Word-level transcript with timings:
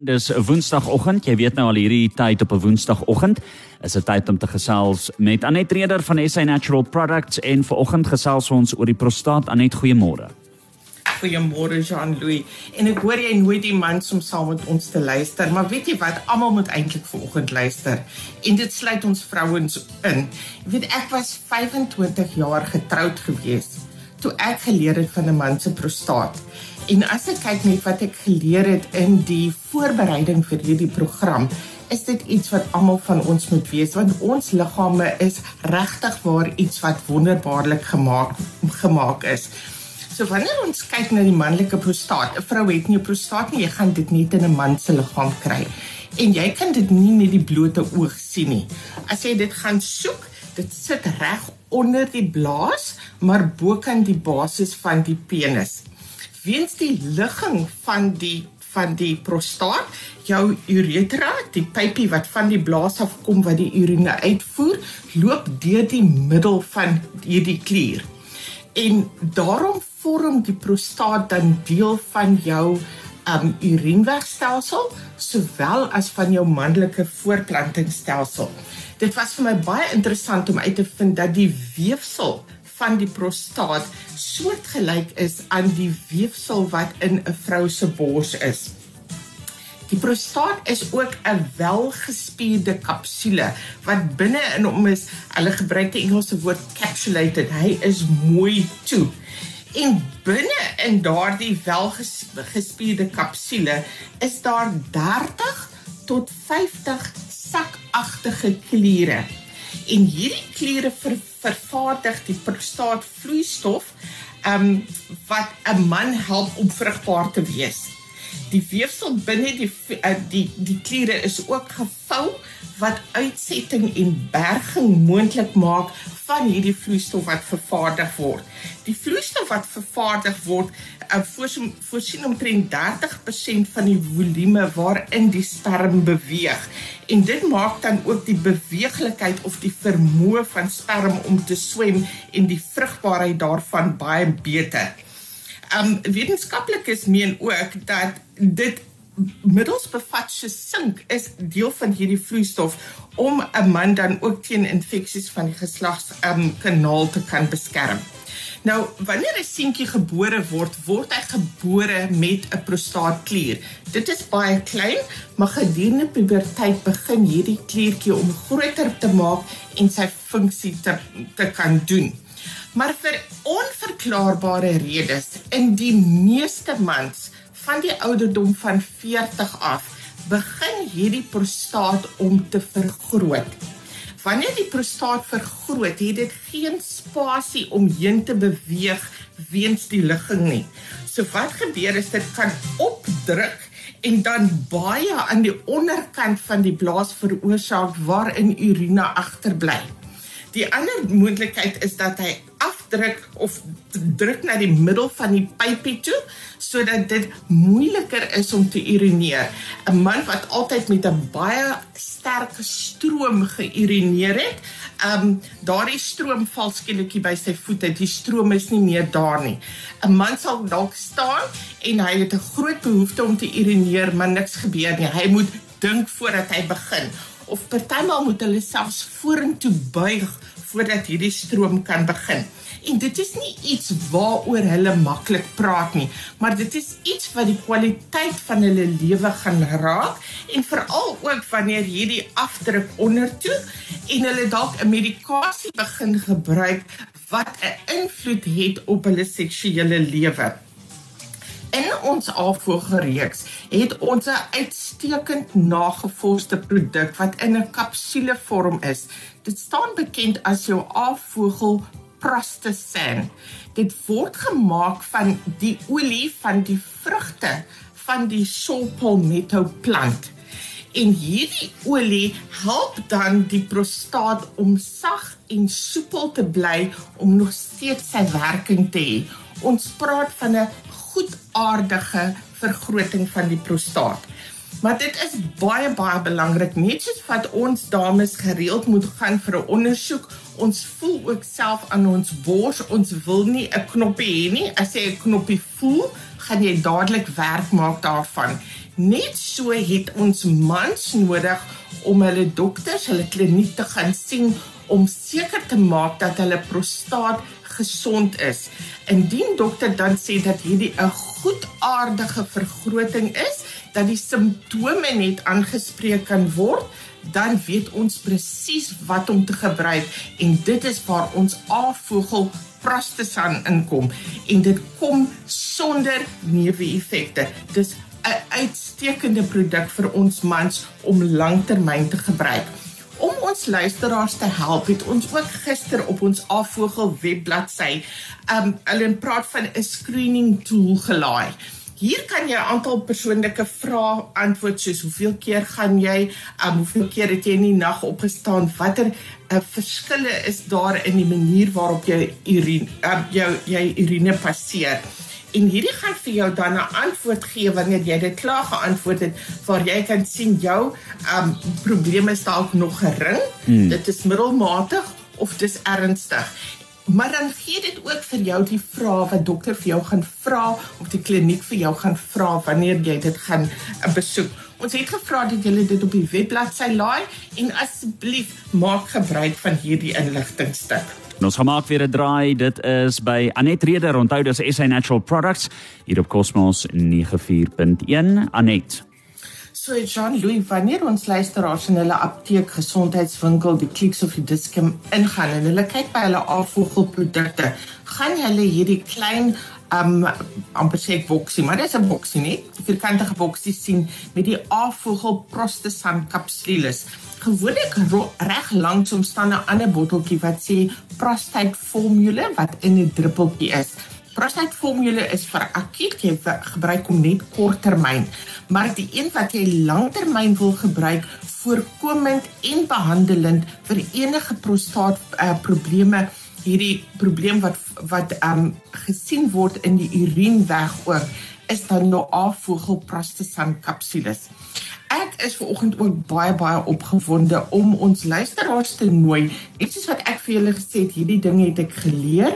Dis 0.00 0.30
'n 0.30 0.42
Woensdagoggend. 0.42 1.24
Jy 1.24 1.36
weet 1.36 1.54
nou 1.54 1.66
al 1.66 1.74
hierdie 1.74 2.10
tyd 2.14 2.40
op 2.42 2.52
'n 2.52 2.60
Woensdagoggend 2.60 3.38
is 3.82 3.96
'n 3.96 4.02
tyd 4.02 4.28
om 4.28 4.38
te 4.38 4.46
gesels 4.46 5.10
met 5.16 5.44
Anet 5.44 5.72
Reder 5.72 6.02
van 6.02 6.28
SA 6.28 6.44
Natural 6.44 6.82
Products 6.82 7.38
en 7.38 7.64
vanoggend 7.64 8.06
gesels 8.06 8.50
ons 8.50 8.78
oor 8.78 8.86
die 8.86 8.94
prostaat. 8.94 9.48
Anet, 9.48 9.74
goeiemôre. 9.74 10.30
Goeiemôre 11.20 11.82
Jean-Louis. 11.82 12.44
En 12.76 12.86
ek 12.86 12.98
hoor 12.98 13.18
jy 13.18 13.34
nooit 13.36 13.62
die 13.62 13.74
mans 13.74 14.12
om 14.12 14.20
saam 14.20 14.48
met 14.48 14.64
ons 14.66 14.86
te 14.86 15.00
luister, 15.00 15.52
maar 15.52 15.68
weet 15.68 15.86
jy 15.86 15.96
wat? 15.98 16.22
Almal 16.26 16.52
moet 16.52 16.68
eintlik 16.68 17.04
vanoggend 17.04 17.50
luister. 17.50 18.02
En 18.42 18.56
dit 18.56 18.72
sluit 18.72 19.04
ons 19.04 19.22
vrouens 19.22 19.86
in. 20.02 20.28
Jy 20.64 20.70
weet 20.70 20.84
ek 20.84 21.06
was 21.10 21.40
25 21.46 22.34
jaar 22.34 22.66
getroud 22.66 23.18
gewees 23.18 23.66
toe 24.20 24.32
ek 24.42 24.60
geleer 24.66 24.96
het 24.98 25.10
van 25.14 25.28
'n 25.28 25.36
man 25.36 25.60
se 25.60 25.72
prostaat. 25.72 26.38
En 26.88 27.02
as 27.12 27.26
ek 27.28 27.42
kyk 27.42 27.64
net 27.68 27.82
wat 27.84 28.00
ek 28.00 28.14
geleer 28.22 28.64
het 28.64 28.86
in 28.96 29.18
die 29.28 29.50
voorbereiding 29.52 30.38
vir 30.48 30.62
hierdie 30.64 30.88
program, 30.88 31.44
is 31.92 32.06
dit 32.06 32.22
iets 32.32 32.48
wat 32.48 32.70
almal 32.76 32.96
van 33.04 33.20
ons 33.28 33.44
moet 33.52 33.66
weet 33.68 33.96
want 33.96 34.22
ons 34.24 34.48
liggame 34.56 35.08
is 35.24 35.36
regtig 35.68 36.16
waar 36.24 36.48
iets 36.56 36.80
wat 36.80 37.02
wonderbaarlik 37.08 37.84
gemaak 37.90 38.32
gemaak 38.80 39.26
is. 39.28 39.50
So 40.16 40.24
wanneer 40.32 40.62
ons 40.64 40.80
kyk 40.88 41.12
na 41.12 41.26
die 41.26 41.36
manlike 41.36 41.76
prostaat, 41.76 42.38
'n 42.40 42.46
vrou 42.48 42.64
het 42.72 42.88
nie 42.88 42.96
'n 42.96 43.04
prostaat 43.04 43.52
nie, 43.52 43.64
jy 43.66 43.70
gaan 43.70 43.92
dit 43.92 44.10
net 44.10 44.34
in 44.40 44.44
'n 44.48 44.56
man 44.56 44.78
se 44.78 44.92
liggaam 44.92 45.32
kry. 45.44 45.66
En 46.16 46.32
jy 46.32 46.48
kan 46.56 46.72
dit 46.72 46.90
nie 46.90 47.12
met 47.12 47.30
die 47.30 47.44
blote 47.44 47.84
oog 47.84 48.16
sien 48.16 48.48
nie. 48.48 48.66
As 49.12 49.22
jy 49.24 49.36
dit 49.36 49.52
gaan 49.52 49.80
soek, 49.80 50.24
dit 50.54 50.72
sit 50.72 51.04
reg 51.20 51.50
onder 51.68 52.08
die 52.10 52.30
blaas, 52.30 52.94
maar 53.20 53.52
bokant 53.56 54.06
die 54.06 54.16
basis 54.16 54.74
van 54.74 55.02
die 55.02 55.18
penis 55.26 55.82
weens 56.48 56.78
die 56.80 56.94
ligging 57.18 57.66
van 57.84 58.14
die 58.18 58.46
van 58.68 58.92
die 59.00 59.14
prostaat, 59.24 59.86
jou 60.28 60.42
uretra, 60.68 61.30
die 61.54 61.64
pypie 61.64 62.04
wat 62.12 62.28
van 62.28 62.50
die 62.52 62.60
blaas 62.60 62.98
af 63.00 63.14
kom 63.24 63.40
wat 63.46 63.56
die 63.56 63.70
urine 63.80 64.12
uitvoer, 64.20 64.76
loop 65.16 65.48
deur 65.62 65.88
die 65.88 66.02
middel 66.04 66.60
van 66.74 66.98
hierdie 67.24 67.56
klier. 67.64 68.04
En 68.78 69.06
daarom 69.34 69.80
vorm 70.02 70.42
die 70.44 70.54
prostaat 70.54 71.30
dan 71.32 71.56
deel 71.66 71.96
van 72.12 72.36
jou 72.44 72.76
um 73.28 73.50
urinewegstelsel 73.60 74.86
sowel 75.20 75.88
as 75.96 76.08
van 76.16 76.32
jou 76.32 76.44
manlike 76.48 77.04
voortplantingsstelsel. 77.18 78.48
Dit 78.98 79.16
was 79.18 79.34
vir 79.36 79.48
my 79.50 79.56
baie 79.66 79.90
interessant 79.94 80.48
om 80.50 80.58
uit 80.58 80.78
te 80.78 80.86
vind 80.86 81.16
dat 81.18 81.34
die 81.36 81.50
weefsel 81.76 82.40
van 82.78 82.98
die 82.98 83.10
prostaat 83.10 83.86
soortgelyk 84.14 85.14
is 85.18 85.40
aan 85.54 85.70
die 85.74 85.90
weefsel 86.10 86.68
wat 86.72 86.94
in 86.98 87.22
'n 87.24 87.38
vrou 87.44 87.68
se 87.68 87.86
bors 87.86 88.34
is. 88.34 88.70
Die 89.88 89.98
prostaat 89.98 90.68
is 90.68 90.92
ook 90.92 91.16
'n 91.24 91.50
welgespierde 91.56 92.78
kapsule 92.78 93.52
wat 93.84 94.16
binne 94.16 94.42
in 94.56 94.64
hom 94.64 94.86
is. 94.86 95.06
Hulle 95.34 95.52
gebruik 95.52 95.92
die 95.92 96.02
Engelse 96.02 96.40
woord 96.40 96.60
capsulated. 96.80 97.50
Hy 97.50 97.78
is 97.80 98.04
mooi 98.24 98.68
toe. 98.82 99.06
En 99.74 100.04
binne 100.24 100.60
in 100.86 101.02
daardie 101.02 101.60
welgespierde 101.64 103.08
kapsule 103.08 103.84
is 104.18 104.40
daar 104.42 104.72
30 104.90 105.70
tot 106.04 106.30
50 106.46 107.12
sakagtige 107.28 108.58
kliere. 108.68 109.24
En 109.88 110.04
hierdie 110.04 110.44
kliere 110.54 110.90
ver, 110.92 111.16
vervaardig 111.40 112.18
die 112.26 112.36
prostaatvloeistof 112.44 113.92
um 114.46 114.84
wat 115.26 115.48
'n 115.64 115.88
man 115.88 116.12
help 116.12 116.56
om 116.56 116.70
vrugbaar 116.70 117.30
te 117.30 117.42
wees. 117.42 117.86
Die 118.50 118.66
weefsel 118.70 119.14
binne 119.24 119.56
die 119.56 119.70
uh, 120.04 120.14
die 120.28 120.50
die 120.56 120.80
kliere 120.80 121.20
is 121.22 121.40
ook 121.48 121.72
gevou 121.72 122.30
wat 122.78 123.00
uitsetting 123.12 123.96
en 123.96 124.28
berging 124.30 125.06
moontlik 125.06 125.54
maak 125.54 125.90
van 126.28 126.48
hierdie 126.48 126.74
vloeistof 126.76 127.24
wat 127.28 127.44
vervaardig 127.48 128.10
word. 128.20 128.44
Die 128.84 128.96
vloeistof 128.96 129.48
wat 129.48 129.68
vervaardig 129.70 130.36
word, 130.44 130.72
uh, 131.08 131.22
voorsien, 131.24 131.70
voorsien 131.88 132.26
omtrent 132.28 132.68
30% 132.74 133.70
van 133.72 133.88
die 133.88 133.96
volume 133.96 134.66
waarin 134.74 135.30
die 135.32 135.44
sperm 135.46 136.02
beweeg. 136.04 136.68
En 137.08 137.24
dit 137.24 137.46
maak 137.48 137.80
dan 137.84 138.02
ook 138.04 138.26
die 138.26 138.36
beweeglikheid 138.36 139.40
of 139.48 139.56
die 139.62 139.72
vermoë 139.72 140.44
van 140.52 140.68
sperm 140.72 141.16
om 141.30 141.40
te 141.48 141.56
swem 141.56 142.02
en 142.32 142.50
die 142.50 142.60
vrugbaarheid 142.60 143.38
daarvan 143.40 143.96
baie 144.00 144.28
beter. 144.44 144.92
Um 145.80 145.98
wetenskaplikes 146.02 147.04
meen 147.12 147.36
ook 147.40 147.74
dat 147.88 148.20
dit 148.36 148.80
middels 149.42 149.88
bevat 149.88 150.30
se 150.32 150.48
sink 150.48 151.04
is 151.08 151.30
deel 151.38 151.70
van 151.70 151.92
hierdie 151.92 152.20
vloeistof 152.20 152.76
om 153.16 153.42
'n 153.42 153.70
man 153.70 153.94
dan 153.94 154.20
ook 154.20 154.42
teen 154.42 154.64
infeksies 154.64 155.30
van 155.30 155.44
die 155.44 155.58
geslags 155.58 156.12
um, 156.24 156.58
kanaal 156.58 157.10
te 157.10 157.22
kan 157.24 157.48
beskerm. 157.48 157.98
Nou, 158.62 158.86
wanneer 158.98 159.38
'n 159.38 159.44
seentjie 159.44 159.86
gebore 159.86 160.42
word, 160.50 160.74
word 160.84 161.12
hy 161.14 161.22
gebore 161.22 162.08
met 162.10 162.46
'n 162.50 162.62
prostaatklier. 162.64 163.58
Dit 163.90 164.08
is 164.08 164.28
baie 164.28 164.62
klein, 164.62 164.98
maar 165.36 165.48
gedurende 165.48 166.06
puberteit 166.06 166.82
begin 166.82 167.24
hierdie 167.24 167.58
kliertjie 167.66 168.14
om 168.14 168.32
groter 168.46 168.98
te 168.98 169.08
maak 169.08 169.42
en 169.74 169.90
sy 169.90 170.08
funksie 170.26 170.80
te 170.80 170.98
te 171.34 171.50
kan 171.50 171.80
doen. 171.84 172.12
Maar 172.72 172.94
vir 173.00 173.16
onverklaarbare 173.42 174.76
redes 174.82 175.26
in 175.54 175.74
die 175.78 175.94
meeste 175.96 176.76
mans 176.80 177.30
van 177.64 177.80
die 177.84 177.94
ouderdom 178.02 178.54
van 178.54 178.82
40 178.82 179.56
af 179.60 179.94
begin 180.28 180.84
hierdie 180.92 181.24
prostaat 181.30 182.06
om 182.16 182.40
te 182.50 182.60
vergroot. 182.60 183.66
Wanneer 184.22 184.54
die 184.58 184.66
prostaat 184.68 185.24
vergroot, 185.30 186.00
het 186.02 186.16
dit 186.18 186.32
geen 186.50 186.80
spasie 186.82 187.68
om 187.72 187.86
heen 188.00 188.24
te 188.24 188.34
beweeg 188.34 189.04
weens 189.50 189.86
die 189.88 190.02
ligging 190.02 190.42
nie. 190.48 190.64
So 191.06 191.24
wat 191.32 191.54
gebeur 191.60 191.96
is 191.96 192.10
dit 192.12 192.26
kan 192.36 192.52
opdruk 192.82 193.68
en 194.00 194.20
dan 194.22 194.50
baie 194.70 195.14
aan 195.14 195.42
die 195.46 195.54
onderkant 195.66 196.40
van 196.44 196.62
die 196.66 196.74
blaas 196.76 197.14
veroorsaak 197.18 197.96
waarin 198.06 198.52
urine 198.58 199.06
agterbly. 199.22 199.78
Die 200.52 200.66
ander 200.74 201.04
moontlikheid 201.08 201.82
is 201.84 201.96
dat 201.96 202.18
hy 202.18 202.38
afdruk 202.64 203.20
of 203.36 203.60
druk 204.16 204.42
na 204.46 204.56
die 204.60 204.70
middel 204.72 205.10
van 205.12 205.34
die 205.36 205.44
pypie 205.60 205.98
toe 206.04 206.16
sodat 206.58 207.06
dit 207.10 207.28
moeiliker 207.52 208.24
is 208.38 208.52
om 208.56 208.64
te 208.68 208.80
urineer. 208.80 209.50
'n 209.90 210.02
Man 210.02 210.24
wat 210.24 210.48
altyd 210.48 210.88
met 210.88 211.06
'n 211.06 211.28
baie 211.32 211.76
sterk 211.94 212.56
stroom 212.60 213.44
geurineer 213.44 214.34
het, 214.34 214.58
ehm 215.04 215.22
um, 215.22 215.40
daardie 215.60 215.98
stroom 215.98 216.46
val 216.46 216.70
skielik 216.70 217.22
by 217.22 217.34
sy 217.34 217.54
voete. 217.54 217.92
Die 217.92 218.06
stroom 218.06 218.52
is 218.52 218.70
nie 218.70 218.80
meer 218.80 219.10
daar 219.10 219.42
nie. 219.44 219.58
'n 220.02 220.16
Man 220.16 220.38
sal 220.38 220.64
dalk 220.64 220.94
staan 220.94 221.44
en 221.82 222.00
hy 222.00 222.18
het 222.18 222.32
'n 222.32 222.48
groot 222.54 222.80
behoefte 222.80 223.24
om 223.24 223.36
te 223.36 223.46
urineer, 223.46 224.14
maar 224.14 224.28
niks 224.28 224.56
gebeur 224.56 224.98
nie. 224.98 225.06
Hy 225.06 225.28
moet 225.28 225.48
dink 225.78 226.08
voordat 226.08 226.50
hy 226.50 226.66
begin 226.66 227.10
of 227.48 227.68
partymal 227.68 228.24
moet 228.24 228.40
hulle 228.40 228.60
selfs 228.60 229.02
vorentoe 229.18 229.72
buig 229.92 230.28
voordat 230.68 231.08
hierdie 231.08 231.32
stroom 231.32 231.82
kan 231.82 232.04
begin. 232.08 232.44
En 232.88 232.98
dit 233.00 233.18
is 233.18 233.32
nie 233.36 233.54
iets 233.74 233.90
waaroor 234.12 234.64
hulle 234.72 234.94
maklik 235.00 235.46
praat 235.58 235.96
nie, 235.98 236.06
maar 236.38 236.56
dit 236.56 236.74
is 236.78 236.94
iets 237.02 237.32
wat 237.34 237.48
die 237.50 237.58
kwaliteit 237.64 238.38
van 238.46 238.62
hulle 238.64 238.86
lewe 239.00 239.32
gaan 239.42 239.64
raak 239.82 240.20
en 240.54 240.64
veral 240.64 241.16
ook 241.16 241.44
wanneer 241.50 241.88
hierdie 241.88 242.22
afdruk 242.38 242.92
ondertoe 242.96 243.58
en 244.14 244.30
hulle 244.30 244.46
dalk 244.52 244.78
'n 244.80 244.88
medikasie 244.88 245.72
begin 245.74 246.18
gebruik 246.20 246.84
wat 247.28 247.50
'n 247.60 247.76
invloed 247.98 248.44
het 248.44 248.84
op 248.84 249.04
hulle 249.04 249.24
seksuele 249.24 249.98
lewe. 249.98 250.56
In 251.70 251.88
ons 252.02 252.30
afvoerreeks 252.32 253.42
het 253.68 253.98
ons 253.98 254.26
'n 254.26 254.40
uitstekend 254.98 255.54
nagevoerde 255.54 256.58
produk 256.58 257.16
wat 257.16 257.34
in 257.42 257.56
'n 257.56 257.70
kapsulevorm 257.70 258.78
is. 258.82 259.06
Dit 259.42 259.58
staan 259.58 259.94
bekend 259.94 260.42
as 260.42 260.66
jou 260.66 260.82
afvogel 260.88 261.84
Prostasan. 262.18 263.30
Dit 263.74 263.94
word 264.06 264.36
gemaak 264.36 265.02
van 265.02 265.38
die 265.58 265.78
olie 265.88 266.34
van 266.40 266.62
die 266.62 266.80
vrugte 267.02 267.64
van 267.94 268.26
die 268.26 268.44
saw 268.44 268.86
palmetto 268.98 269.72
plant. 269.80 270.30
En 270.92 271.12
hierdie 271.12 271.70
olie 271.84 272.34
help 272.50 272.98
dan 273.08 273.46
die 273.46 273.62
prostaat 273.62 274.48
om 274.54 274.76
sag 274.76 275.38
en 275.46 275.68
soepel 275.68 276.32
te 276.32 276.44
bly 276.44 276.90
om 277.16 277.36
nog 277.36 277.52
steeds 277.52 278.10
sy 278.10 278.30
werking 278.32 278.90
te 278.90 278.98
hê. 278.98 279.26
Ons 279.62 279.86
praat 279.96 280.32
van 280.32 280.56
'n 280.56 280.68
goedaardige 280.90 282.34
vergroting 282.52 283.28
van 283.30 283.48
die 283.48 283.62
prostaat. 283.62 284.26
Maar 284.82 284.98
dit 284.98 285.14
is 285.24 285.34
baie 285.58 285.90
baie 285.94 286.20
belangrik 286.22 286.76
net 286.78 287.02
soos 287.02 287.22
wat 287.26 287.50
ons 287.50 287.88
dames 287.90 288.36
gereeld 288.38 288.86
moet 288.86 289.06
gaan 289.18 289.40
vir 289.40 289.56
'n 289.58 289.66
ondersoek. 289.66 290.28
Ons 290.56 290.86
voel 290.98 291.20
ook 291.24 291.42
self 291.42 291.84
aan 291.88 292.06
ons 292.06 292.30
bors. 292.42 292.86
Ons 292.86 293.10
wil 293.24 293.44
nie 293.44 293.68
'n 293.68 293.86
knoppie 293.90 294.32
hê 294.34 294.52
nie. 294.52 294.70
As 294.74 294.92
jy 294.92 295.10
'n 295.10 295.18
knoppie 295.18 295.60
voel, 295.76 296.10
gaan 296.36 296.62
jy 296.62 296.80
dadelik 296.80 297.26
werk 297.26 297.70
maak 297.70 298.02
daarvan. 298.02 298.58
Net 298.94 299.36
so 299.36 299.70
het 299.70 300.12
ons 300.14 300.44
mans 300.44 301.12
nodig 301.12 301.60
om 302.02 302.22
hulle 302.22 302.54
dokters, 302.54 303.06
hulle 303.06 303.28
kliniek 303.28 303.76
te 303.76 303.84
gaan 303.84 304.14
sien 304.14 304.54
om 304.86 305.06
seker 305.06 305.66
te 305.66 305.76
maak 305.76 306.18
dat 306.18 306.36
hulle 306.36 306.58
prostaat 306.68 307.40
gesond 307.62 308.40
is. 308.40 308.68
Indien 309.06 309.56
dokter 309.56 309.96
dan 309.96 310.16
sê 310.16 310.42
dat 310.42 310.60
hierdie 310.66 310.92
'n 310.96 311.10
goedaardige 311.10 312.44
vergroting 312.46 313.36
is, 313.36 313.56
dat 313.98 314.06
die 314.06 314.18
simptome 314.20 315.10
net 315.18 315.42
aangespreek 315.50 316.28
kan 316.30 316.46
word, 316.54 316.86
dan 317.34 317.58
weet 317.66 317.90
ons 317.98 318.20
presies 318.22 318.92
wat 319.08 319.30
om 319.32 319.44
te 319.44 319.56
gebruik 319.58 320.06
en 320.38 320.58
dit 320.64 320.84
is 320.86 321.00
waar 321.08 321.32
ons 321.34 321.56
afvogel 321.66 322.46
prostasan 322.82 323.58
inkom 323.66 324.06
en 324.46 324.62
dit 324.62 324.78
kom 325.00 325.26
sonder 325.50 326.22
neeweffekte. 326.46 327.48
Dis 327.74 327.96
'n 328.22 328.38
uitstekende 328.60 329.42
produk 329.42 329.90
vir 329.90 330.10
ons 330.12 330.40
mans 330.40 330.86
om 331.02 331.22
lanktermyn 331.22 332.08
te 332.08 332.18
gebruik. 332.18 332.66
Om 333.18 333.34
ons 333.40 333.66
luisteraars 333.66 334.36
te 334.38 334.44
help, 334.44 334.86
het 334.86 335.02
ons 335.02 335.26
ook 335.34 335.50
gister 335.64 336.06
op 336.06 336.22
ons 336.22 336.44
Afvogel 336.46 337.18
webbladsy, 337.20 338.04
um 338.52 338.78
hulle 338.84 339.14
praat 339.14 339.46
van 339.46 339.66
'n 339.74 339.82
screening 339.82 340.64
tool 340.64 340.96
gelaai. 340.96 341.50
Hier 341.98 342.22
kan 342.30 342.46
jy 342.46 342.54
'n 342.54 342.70
aantal 342.72 343.00
persoonlike 343.02 343.64
vrae 343.66 344.24
antwoord 344.32 344.80
soos 344.80 345.00
hoeveel 345.02 345.34
keer 345.34 345.64
gaan 345.66 345.98
jy, 345.98 346.30
um, 346.64 346.76
hoeveel 346.82 347.08
keer 347.08 347.28
het 347.34 347.44
jy 347.44 347.56
in 347.58 347.64
die 347.66 347.74
nag 347.74 348.02
opgestaan, 348.06 348.70
watter 348.76 349.10
uh, 349.10 349.58
verskille 349.70 350.34
is 350.46 350.62
daar 350.70 351.00
in 351.06 351.16
die 351.16 351.26
manier 351.26 351.72
waarop 351.74 352.06
jy 352.06 352.34
urine 352.46 352.86
uh, 353.02 353.24
jou 353.34 353.50
jy 353.66 353.94
urine 353.98 354.36
passeer. 354.38 355.02
En 355.58 355.66
hierdie 355.72 355.94
gaan 355.96 356.14
vir 356.22 356.32
jou 356.32 356.54
dan 356.54 356.78
'n 356.78 356.94
antwoord 357.02 357.44
gee 357.44 357.70
wanneer 357.72 358.06
jy 358.06 358.18
dit 358.18 358.40
klaar 358.40 358.64
geantwoord 358.64 359.20
het 359.20 359.34
waar 359.66 359.82
jy 359.82 360.02
kan 360.02 360.26
sien 360.26 360.58
jou 360.60 360.94
um 361.34 361.56
probleme 361.82 362.30
is 362.30 362.44
dalk 362.44 362.72
nog 362.72 362.98
gering, 362.98 363.42
hmm. 363.64 363.88
dit 363.88 364.08
is 364.08 364.22
middelmatig 364.22 365.04
of 365.36 365.56
dis 365.56 365.78
ernstig. 365.82 366.46
Maar 367.08 367.30
dan 367.32 367.50
gee 367.56 367.80
dit 367.80 368.00
ook 368.04 368.22
vir 368.30 368.40
jou 368.40 368.64
die 368.68 368.80
vrae 368.80 369.28
wat 369.30 369.44
dokter 369.46 369.74
vir 369.74 369.88
jou 369.94 370.00
gaan 370.04 370.24
vra 370.24 370.64
of 371.00 371.08
die 371.08 371.20
kliniek 371.20 371.62
vir 371.64 371.78
jou 371.78 371.94
gaan 372.02 372.16
vra 372.16 372.50
wanneer 372.66 373.00
jy 373.04 373.16
dit 373.24 373.38
gaan 373.46 373.64
uh, 373.64 374.12
besoek. 374.14 374.50
Ons 374.78 374.92
het 374.94 375.08
gevra 375.08 375.46
dat 375.48 375.64
jy 375.64 375.86
dit 375.88 376.02
op 376.02 376.12
die 376.12 376.26
webbladsy 376.30 376.92
laai 376.94 377.24
en 377.56 377.72
asseblief 377.82 378.52
maak 378.70 379.08
gebruik 379.16 379.56
van 379.58 379.80
hierdie 379.82 380.14
inligtingstuk. 380.20 381.16
Ons 381.40 381.56
gemaak 381.56 381.86
weer 381.86 382.02
'n 382.02 382.10
draai. 382.10 382.54
Dit 382.54 382.84
is 382.84 383.20
by 383.22 383.50
Anet 383.52 383.82
Reder. 383.82 384.16
Onthou 384.16 384.42
dis 384.42 384.60
SA 384.76 384.86
Natural 384.86 385.20
Products 385.20 385.68
hier 386.04 386.18
op 386.18 386.28
Cosmos 386.28 386.86
94.1 386.92 388.50
Anet. 388.50 389.07
So 389.88 389.94
Jean 390.04 390.38
Louis, 390.38 390.60
wanneer 390.68 391.00
ons 391.08 391.22
luisteraars 391.26 391.86
in 391.88 391.96
hulle 391.96 392.16
apteek, 392.20 392.74
gesondheidswinkel, 392.76 393.78
die 393.80 393.86
Clicks 393.88 394.18
of 394.26 394.34
die 394.36 394.42
Discount 394.44 395.06
ingaan 395.16 395.54
en 395.54 395.64
hulle 395.70 395.84
kyk 395.88 396.10
by 396.12 396.26
hulle 396.26 396.42
afvoerprodukte, 396.52 397.70
gaan 398.10 398.36
hulle 398.42 398.66
hierdie 398.68 398.98
klein 399.08 399.54
um 399.96 400.26
amper 400.76 401.00
sê 401.00 401.16
boksie, 401.24 401.64
maar 401.64 401.80
dis 401.80 401.96
'n 401.96 402.04
boksie 402.04 402.42
nie. 402.42 402.58
Vierkantige 402.84 403.32
boksie 403.32 403.72
sien 403.72 404.04
met 404.34 404.44
die 404.44 404.58
afvoer 404.68 405.40
prostasan 405.48 406.26
kapsules. 406.28 407.06
Gewoonlik 407.40 407.96
reg 408.36 408.70
langs 408.70 409.12
om 409.12 409.22
staan 409.22 409.54
'n 409.54 409.64
ander 409.72 409.88
botteltjie 409.88 410.38
wat 410.40 410.60
sê 410.60 410.92
prostate 411.16 411.74
formule 411.74 412.52
wat 412.56 412.76
in 412.80 412.98
'n 412.98 413.12
druppeltjie 413.14 413.72
is. 413.72 413.96
Prostate 414.38 414.76
formule 414.78 415.24
is 415.34 415.48
vir 415.50 415.64
akuut 415.74 416.20
jy 416.22 416.36
gebruik 416.46 417.08
om 417.10 417.16
net 417.24 417.40
korttermyn, 417.56 418.28
maar 418.70 418.92
die 418.94 419.08
een 419.16 419.32
wat 419.34 419.56
jy 419.56 419.64
langtermyn 419.88 420.54
wil 420.60 420.76
gebruik 420.78 421.26
voorkomend 421.56 422.46
en 422.70 422.86
behandelend 422.86 423.66
vir 423.88 424.04
enige 424.20 424.54
prostaat 424.62 425.18
uh, 425.42 425.56
probleme 425.66 426.28
hierdie 426.62 427.02
probleem 427.18 427.58
wat 427.66 427.82
wat 428.14 428.36
um 428.46 428.70
gesien 429.08 429.50
word 429.50 429.82
in 429.82 429.98
die 429.98 430.10
urineweg 430.22 430.94
ook 431.10 431.26
is 431.74 431.82
dan 431.90 432.06
nou 432.14 432.22
afvoegel 432.30 433.02
prostasan 433.10 433.74
kapsules. 433.82 434.46
Ek 435.10 435.34
is 435.44 435.58
ver 435.58 435.74
oggend 435.74 435.98
ook 435.98 436.26
baie 436.30 436.54
baie 436.54 436.78
opgewonde 436.86 437.66
om 437.74 437.96
ons 438.06 438.22
luisteraars 438.22 438.94
te 439.02 439.10
nooi. 439.10 439.48
Dit 439.82 439.98
is 439.98 440.06
wat 440.06 440.22
ek 440.30 440.38
vir 440.46 440.60
julle 440.60 440.78
gesê 440.78 441.08
het, 441.08 441.16
hierdie 441.18 441.42
ding 441.42 441.64
het 441.66 441.88
ek 441.88 442.04
geleer 442.06 442.54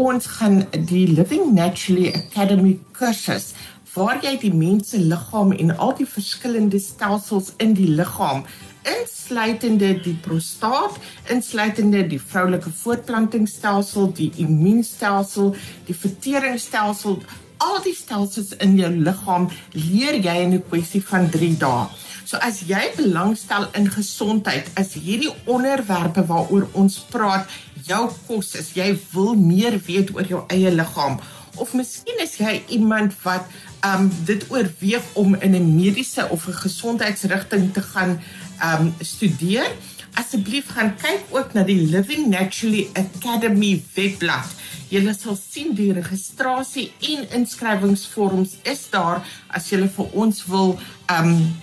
ons 0.00 0.26
gaan 0.38 0.62
die 0.88 1.06
Living 1.12 1.52
Naturally 1.54 2.12
Academy 2.14 2.78
kursus 2.96 3.52
waar 3.94 4.20
jy 4.22 4.36
die 4.38 4.52
mens 4.54 4.92
se 4.92 5.00
liggaam 5.02 5.50
en 5.52 5.72
al 5.76 5.96
die 5.98 6.06
verskillende 6.06 6.78
stelsels 6.78 7.50
in 7.58 7.74
die 7.74 7.88
liggaam 7.98 8.44
insluitende 8.86 9.90
die 10.00 10.16
prostaat, 10.24 10.96
insluitende 11.28 12.06
die 12.08 12.20
vroulike 12.20 12.70
voortplantingsstelsel, 12.82 14.12
die 14.16 14.30
immuunstelsel, 14.44 15.54
die 15.86 15.96
verteringsstelsel, 15.96 17.20
al 17.60 17.82
die 17.84 17.94
stelsels 17.94 18.54
in 18.64 18.78
jou 18.80 18.90
liggaam 19.04 19.50
leer 19.76 20.16
jy 20.16 20.36
in 20.46 20.54
'n 20.54 20.64
kwessie 20.70 21.02
van 21.04 21.28
3 21.30 21.56
dae. 21.58 21.88
So 22.24 22.38
as 22.38 22.60
jy 22.62 22.92
belangstel 22.96 23.66
in 23.74 23.88
gesondheid, 23.90 24.70
is 24.78 24.94
hierdie 24.94 25.32
onderwerpe 25.46 26.22
waaroor 26.26 26.68
ons 26.72 26.98
praat 27.10 27.48
jou 27.86 28.10
kos 28.26 28.54
is. 28.54 28.72
Jy 28.74 28.98
wil 29.12 29.34
meer 29.34 29.80
weet 29.86 30.14
oor 30.14 30.26
jou 30.26 30.44
eie 30.48 30.70
liggaam 30.70 31.20
of 31.60 31.72
miskien 31.74 32.20
is 32.22 32.36
jy 32.40 32.60
iemand 32.76 33.14
wat 33.24 33.46
um 33.86 34.08
dit 34.28 34.44
oorweeg 34.52 35.04
om 35.18 35.34
in 35.34 35.54
'n 35.56 35.74
mediese 35.76 36.28
of 36.28 36.46
'n 36.46 36.60
gesondheidsrigting 36.64 37.72
te 37.72 37.82
gaan 37.82 38.20
um 38.62 38.94
studeer. 39.00 39.68
Asseblief 40.14 40.66
gaan 40.68 40.96
kyk 40.96 41.22
ook 41.30 41.52
na 41.52 41.62
die 41.62 41.86
Living 41.86 42.26
Naturally 42.26 42.88
Academy 42.92 43.82
webblad. 43.94 44.48
Jy 44.88 45.12
sal 45.12 45.38
sien 45.50 45.74
die 45.74 45.92
registrasie 45.92 46.92
en 47.00 47.30
inskrywingsvorms 47.30 48.56
is 48.62 48.90
daar 48.90 49.22
as 49.48 49.70
jy 49.70 49.88
vir 49.88 50.08
ons 50.12 50.46
wil 50.46 50.78
um 51.06 51.56